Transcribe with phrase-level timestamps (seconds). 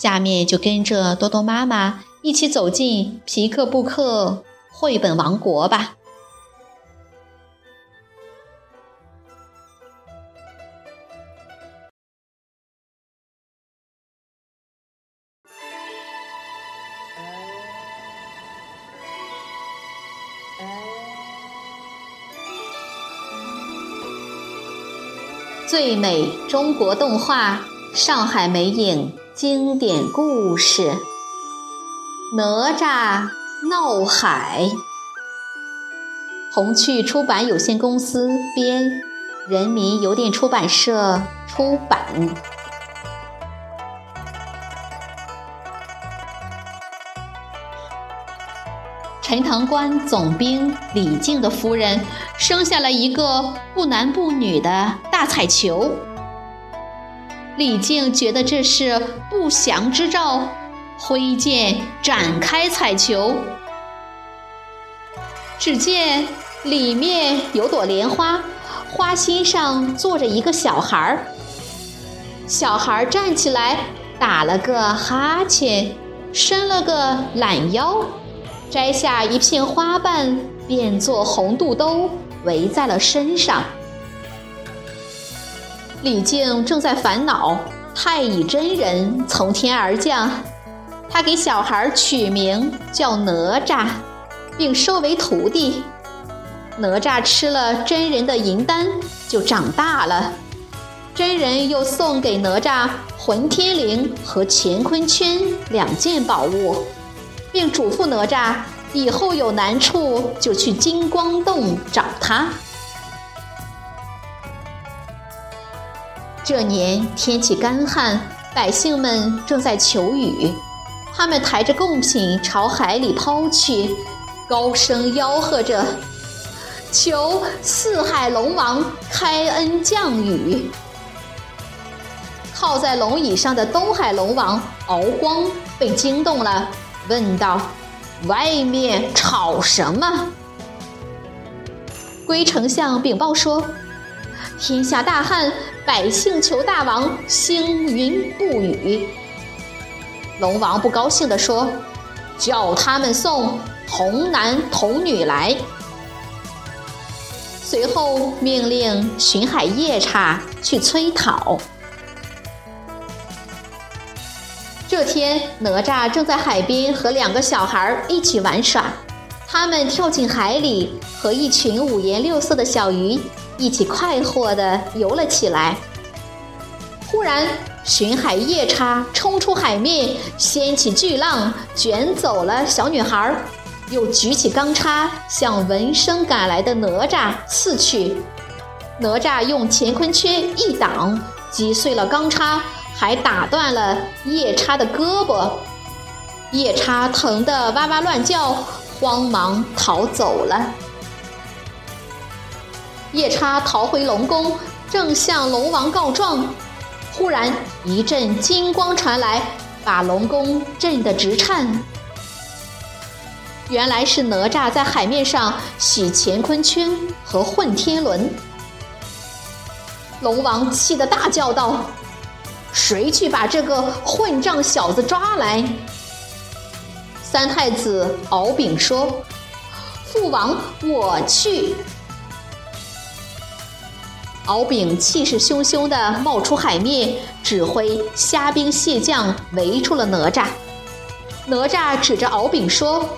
[0.00, 5.96] 下面就跟着多多妈妈一起走进皮克布克绘本王国吧。
[25.68, 27.60] 最美中国动画，
[27.94, 29.12] 上海美影。
[29.40, 30.90] 经典故事
[32.36, 33.30] 《哪吒
[33.70, 34.64] 闹海》，
[36.52, 39.00] 红趣出版有限公司编，
[39.48, 42.04] 人民邮电出版社出版。
[49.22, 51.98] 陈塘关总兵李靖的夫人
[52.36, 55.96] 生下了一个不男不女的大彩球。
[57.60, 60.48] 李靖觉得这是不祥之兆，
[60.98, 63.34] 挥剑展开彩球，
[65.58, 66.26] 只见
[66.62, 68.42] 里面有朵莲花，
[68.90, 71.26] 花心上坐着一个小孩儿。
[72.46, 73.80] 小孩站起来，
[74.18, 75.94] 打了个哈欠，
[76.32, 78.02] 伸了个懒腰，
[78.70, 82.08] 摘下一片花瓣，变作红肚兜，
[82.44, 83.62] 围在了身上。
[86.02, 87.58] 李靖正在烦恼，
[87.94, 90.30] 太乙真人从天而降，
[91.10, 93.86] 他给小孩取名叫哪吒，
[94.56, 95.82] 并收为徒弟。
[96.78, 98.86] 哪吒吃了真人的银丹，
[99.28, 100.32] 就长大了。
[101.14, 106.82] 真人又送给哪吒混天绫和乾坤圈两件宝物，
[107.52, 108.54] 并嘱咐哪吒
[108.94, 112.48] 以后有难处就去金光洞找他。
[116.52, 118.20] 这年天气干旱，
[118.52, 120.52] 百姓们正在求雨。
[121.14, 123.94] 他们抬着贡品朝海里抛去，
[124.48, 125.86] 高声吆喝着
[126.90, 130.68] ：“求四海龙王开恩降雨。”
[132.52, 136.68] 靠在龙椅上的东海龙王敖光被惊动了，
[137.08, 137.60] 问道
[138.26, 140.26] ：“外面吵什么？”
[142.26, 143.64] 龟丞相禀报说。
[144.58, 145.52] 天下大旱，
[145.84, 149.08] 百姓求大王星云布雨。
[150.38, 151.70] 龙王不高兴地说
[152.38, 155.54] ：“叫他们送童男童女来。”
[157.62, 161.56] 随后命令巡海夜叉去催讨。
[164.88, 168.86] 这天，哪吒正在海边和两个小孩一起玩耍，
[169.46, 173.20] 他们跳进海里，和一群五颜六色的小鱼。
[173.60, 175.76] 一起快活地游了起来。
[177.06, 177.46] 忽然，
[177.84, 183.34] 巡海夜叉冲出海面，掀起巨浪，卷走了小女孩，
[183.90, 188.16] 又举起钢叉向闻声赶来的哪吒刺去。
[188.98, 191.20] 哪吒用乾坤圈一挡，
[191.50, 192.62] 击碎了钢叉，
[192.96, 195.50] 还打断了夜叉的胳膊。
[196.52, 198.56] 夜叉疼得哇哇乱叫，
[198.98, 200.66] 慌忙逃走了。
[203.12, 204.56] 夜叉逃回龙宫，
[204.88, 206.46] 正向龙王告状，
[207.12, 207.52] 忽然
[207.84, 209.42] 一阵金光传来，
[209.84, 211.66] 把龙宫震得直颤。
[213.68, 216.90] 原来是哪吒在海面上洗乾坤圈
[217.24, 218.32] 和混天轮。
[220.20, 221.84] 龙王气得大叫道
[222.72, 225.64] ：“谁去把这个混账小子抓来？”
[227.22, 229.24] 三太子敖丙说
[230.06, 231.74] ：“父王，我去。”
[234.50, 240.48] 敖丙气势汹汹地冒出海面，指挥虾兵蟹将围住了哪吒。
[241.46, 243.10] 哪吒指着敖丙说：“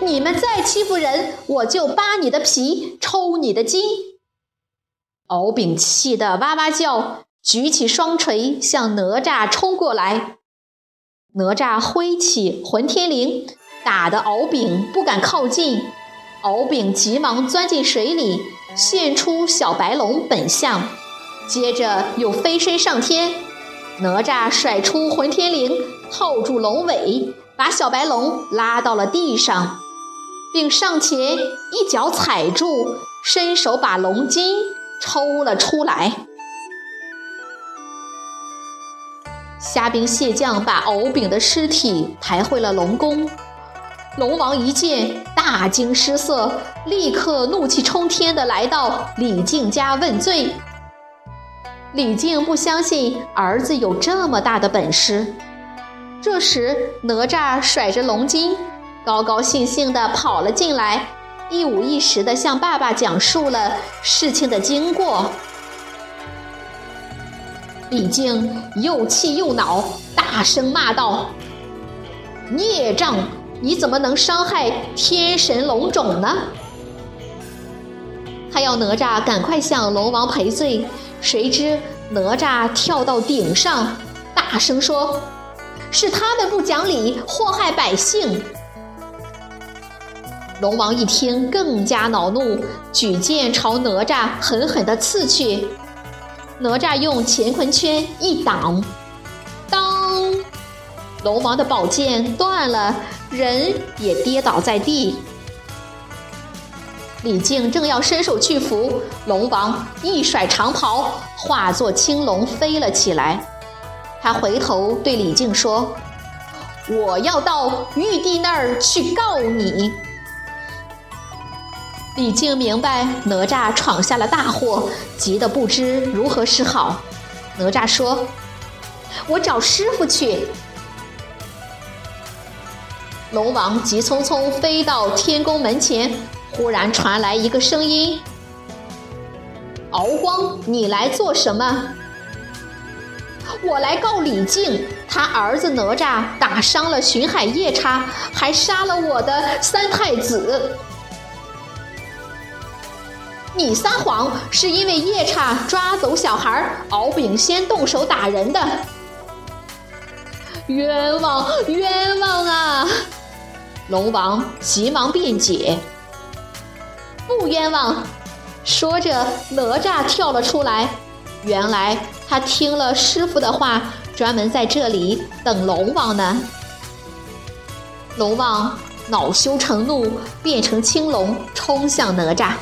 [0.00, 3.82] 你们再欺负人，我就扒你的皮，抽你的筋。”
[5.28, 10.38] 敖丙气得哇哇叫，举起双锤向哪吒冲过来。
[11.34, 13.46] 哪吒挥起混天绫，
[13.84, 15.82] 打得敖丙不敢靠近。
[16.40, 18.40] 敖丙急忙钻进水里。
[18.76, 20.88] 现出小白龙本相，
[21.46, 23.34] 接着又飞身上天。
[23.98, 29.78] 哪吒甩出混天绫，套住龙尾，把小白龙拉到了地上，
[30.54, 34.56] 并上前一脚踩住，伸手把龙筋
[35.00, 36.26] 抽了出来。
[39.60, 43.28] 虾兵蟹将把敖丙的尸体抬回了龙宫。
[44.18, 50.52] 龙王一见，大惊失色，立刻怒气冲天地来到李靖家问罪。
[51.94, 55.34] 李靖不相信儿子有这么大的本事。
[56.20, 58.54] 这时，哪吒甩着龙筋，
[59.02, 61.06] 高高兴兴地跑了进来，
[61.48, 63.72] 一五一十地向爸爸讲述了
[64.02, 65.32] 事情的经过。
[67.88, 69.82] 李靖又气又恼，
[70.14, 71.30] 大声骂道
[72.52, 73.16] ：“孽障！”
[73.64, 76.36] 你怎么能伤害天神龙种呢？
[78.52, 80.84] 他要哪吒赶快向龙王赔罪，
[81.20, 81.78] 谁知
[82.10, 83.96] 哪吒跳到顶上，
[84.34, 85.20] 大声说
[85.92, 88.42] ：“是他们不讲理，祸害百姓。”
[90.60, 92.58] 龙王一听，更加恼怒，
[92.92, 95.68] 举剑朝哪吒狠狠地刺去。
[96.58, 98.82] 哪吒用乾坤圈一挡，
[99.70, 100.34] 当，
[101.22, 102.94] 龙王的宝剑断了。
[103.32, 105.16] 人也跌倒在地。
[107.22, 113.40] 李靖正要伸手去扶龙王，一甩长袍，化作青龙飞了起来。
[114.20, 115.96] 他回头对李靖说
[116.90, 119.90] ：“我要到玉帝那儿去告你。”
[122.16, 127.00] 李靖明白哪吒闯下了大祸，急得不知如何是好。
[127.56, 128.26] 哪吒说
[129.26, 130.46] ：“我找师傅去。”
[133.32, 136.12] 龙王急匆匆飞到天宫门前，
[136.52, 138.20] 忽然传来一个声音
[139.90, 141.94] ：“敖光，你来做什么
[143.64, 150.76] ？”“我来告李靖，他儿子哪吒打伤了巡海夜叉，还杀了我的三太子。
[153.56, 158.60] ”“你撒谎，是因为夜叉抓走小孩，敖丙先动手打人的。
[160.68, 161.90] ”“冤枉，冤！”
[163.92, 165.78] 龙王急忙辩解
[167.28, 168.02] ：“不冤枉。”
[168.64, 170.88] 说着，哪吒跳了出来。
[171.44, 173.82] 原来他听了师傅的话，
[174.16, 176.40] 专门在这里等龙王呢。
[178.16, 178.78] 龙王
[179.08, 180.10] 恼羞成怒，
[180.42, 182.52] 变成青龙冲向哪吒。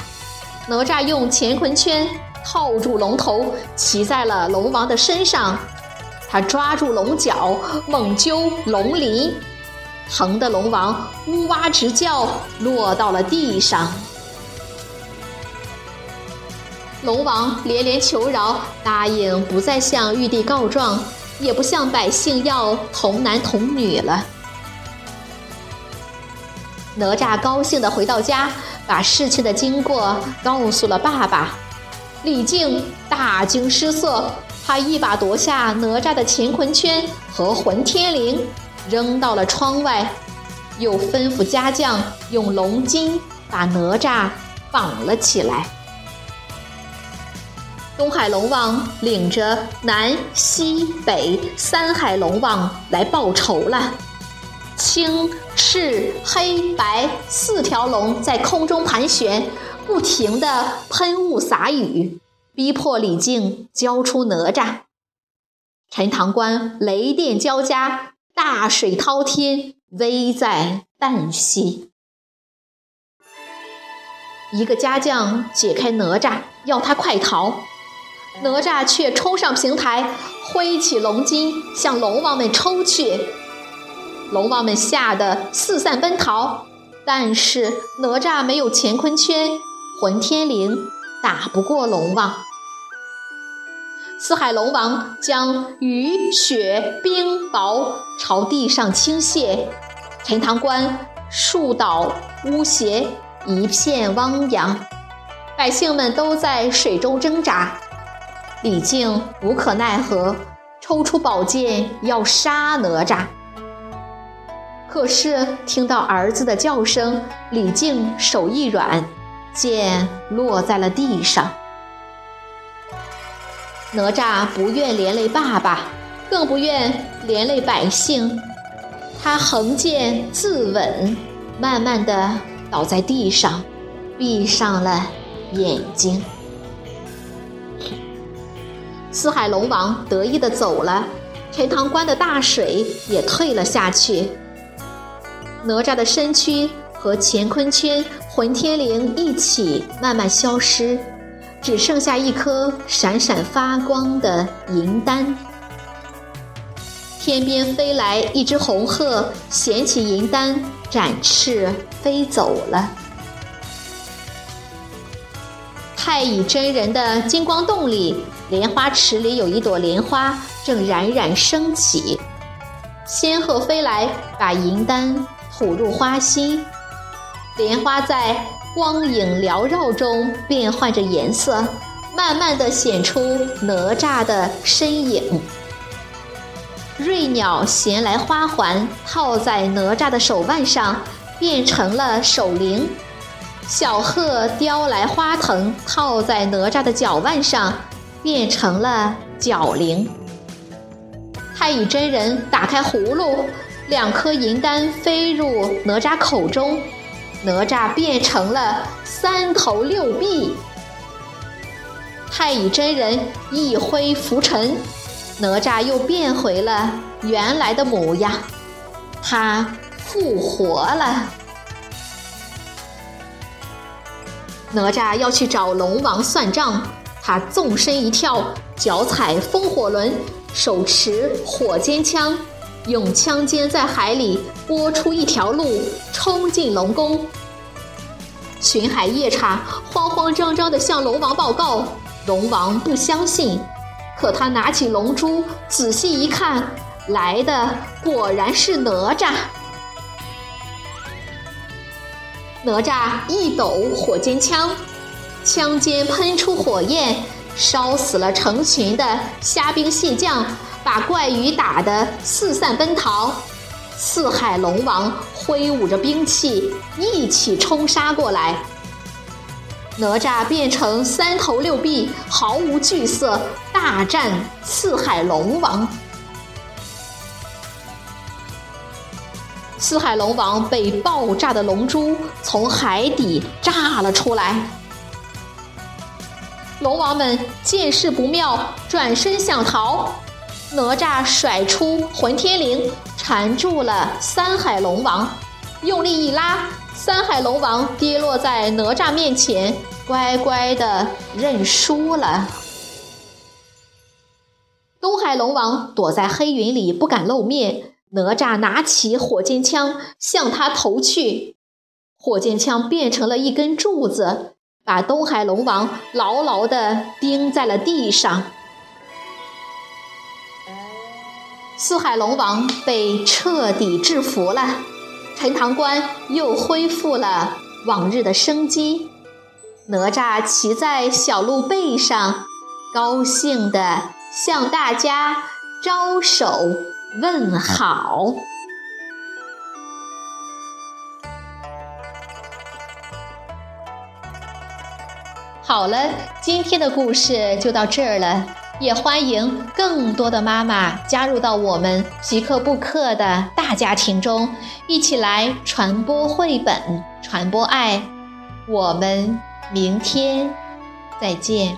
[0.67, 2.09] 哪吒用乾坤圈
[2.44, 5.56] 套住龙头，骑在了龙王的身上。
[6.29, 7.56] 他抓住龙角，
[7.87, 9.33] 猛揪龙鳞。
[10.12, 12.29] 疼的龙王呜哇直叫，
[12.59, 13.91] 落到了地上。
[17.03, 21.03] 龙王连连求饶，答应不再向玉帝告状，
[21.39, 24.25] 也不向百姓要童男童女了。
[26.97, 28.51] 哪吒高兴地回到家，
[28.87, 31.55] 把事情的经过告诉了爸爸。
[32.25, 34.31] 李靖大惊失色，
[34.67, 38.39] 他一把夺下哪吒的乾坤圈和混天绫。
[38.91, 40.11] 扔到了窗外，
[40.79, 44.29] 又吩咐家将用龙筋把哪吒
[44.73, 45.64] 绑了起来。
[47.97, 53.95] 东海龙王领着南、西、北三海龙王来报仇了。
[54.76, 59.47] 青、赤、黑、白四条龙在空中盘旋，
[59.87, 62.19] 不停地喷雾洒雨，
[62.55, 64.81] 逼迫李靖交出哪吒。
[65.91, 68.14] 陈塘关雷电交加。
[68.42, 71.90] 大水滔天，危在旦夕。
[74.50, 77.61] 一个家将解开哪吒，要他快逃，
[78.42, 83.20] 哪吒却冲上平台，挥起龙筋向龙王们抽去。
[84.32, 86.64] 龙王们吓得四散奔逃，
[87.04, 89.50] 但是哪吒没有乾坤圈、
[90.00, 90.88] 混天绫，
[91.23, 92.47] 打不过龙王。
[94.23, 99.61] 四海龙王将雨雪冰雹朝地上倾泻，
[100.23, 100.95] 陈塘关
[101.31, 102.12] 树倒
[102.45, 103.07] 屋斜，
[103.47, 104.79] 一片汪洋，
[105.57, 107.73] 百姓们都在水中挣扎。
[108.62, 110.37] 李靖无可奈何，
[110.83, 113.25] 抽出宝剑要杀哪吒，
[114.87, 117.23] 可是听到儿子的叫声，
[117.53, 119.03] 李靖手一软，
[119.55, 121.50] 剑落在了地上。
[123.92, 125.80] 哪吒不愿连累爸爸，
[126.30, 128.40] 更不愿连累百姓，
[129.20, 131.16] 他横剑自刎，
[131.59, 132.30] 慢慢的
[132.70, 133.61] 倒在地上，
[134.16, 135.11] 闭上了
[135.54, 136.23] 眼睛。
[139.11, 141.04] 四海龙王得意的走了，
[141.50, 144.30] 陈塘关的大水也退了下去。
[145.64, 150.97] 哪吒的身躯和乾坤圈、混天绫一起慢慢消失，
[151.62, 155.37] 只剩下一颗闪闪发光的银丹。
[157.21, 162.90] 天边飞来一只红鹤，衔起银丹，展翅飞走了。
[165.97, 172.19] 太乙真人的金光洞里，莲花池里有一朵莲花正冉冉升起。
[173.07, 175.14] 仙鹤飞来，把银丹
[175.52, 176.64] 吐入花心，
[177.59, 181.65] 莲花在光影缭绕中变换着颜色，
[182.15, 183.21] 慢慢的显出
[183.61, 185.41] 哪吒的身影。
[186.97, 190.97] 瑞鸟衔来花环，套在哪吒的手腕上，
[191.39, 192.89] 变成了手铃。
[193.67, 197.73] 小鹤叼来花藤，套在哪吒的脚腕上，
[198.23, 200.09] 变成了脚铃。
[201.57, 203.45] 太乙真人打开葫芦，
[203.89, 206.81] 两颗银丹飞入哪吒口中，
[207.42, 210.54] 哪吒变成了三头六臂。
[212.30, 213.18] 太乙真人
[213.50, 214.76] 一挥拂尘，
[215.38, 216.92] 哪吒又变回了
[217.23, 218.32] 原来的模样，
[219.23, 219.66] 他
[219.99, 221.25] 复活了。
[224.73, 226.87] 哪吒要去找龙王算账，
[227.20, 228.44] 他纵身一跳，
[228.76, 230.14] 脚踩风火轮，
[230.54, 232.38] 手持火尖枪，
[232.87, 234.40] 用枪尖在海里
[234.71, 237.27] 拨出一条路，冲进龙宫。
[238.61, 239.61] 巡海夜叉
[239.93, 241.85] 慌慌张张地向龙王报告，
[242.27, 243.61] 龙王不相信，
[244.17, 246.71] 可他拿起龙珠仔细一看，
[247.09, 247.69] 来的
[248.05, 249.33] 果然是哪吒。
[252.62, 254.71] 哪吒一抖火尖枪，
[255.43, 257.17] 枪尖喷出火焰，
[257.57, 260.47] 烧死了成群的虾兵蟹将，
[260.85, 263.33] 把怪鱼打得四散奔逃。
[264.02, 268.57] 四海龙王挥舞着兵器，一起冲杀过来。
[269.99, 273.38] 哪吒变成三头六臂，毫无惧色，
[273.71, 275.87] 大战四海龙王。
[279.76, 284.57] 四海龙王被爆炸的龙珠从海底炸了出来，
[286.80, 290.11] 龙王们见势不妙，转身想逃。
[290.73, 295.29] 哪吒甩出混天绫，缠住了三海龙王，
[295.83, 302.47] 用力一拉，三海龙王跌落在哪吒面前，乖乖的认输了。
[305.00, 307.95] 东海龙王躲在黑云里，不敢露面。
[308.11, 311.57] 哪吒拿起火箭枪向他投去，
[312.17, 318.45] 火箭枪变成了一根柱子，把东海龙王牢牢地钉在了地上。
[321.83, 324.81] 四海龙王被彻底制服了，
[325.35, 327.57] 陈塘关又恢复了
[327.87, 329.11] 往日的生机。
[329.87, 332.45] 哪吒骑在小鹿背上，
[332.93, 335.45] 高兴地向大家
[335.83, 336.47] 招手。
[337.23, 338.35] 问好。
[345.63, 346.11] 好了，
[346.43, 348.47] 今天的故事就到这儿了。
[348.81, 354.49] 也欢迎更多的妈妈加入到我们即刻布课的大家庭中，
[354.87, 358.03] 一起来传播绘本，传播爱。
[358.67, 359.39] 我们
[359.71, 360.49] 明天
[361.21, 361.77] 再见。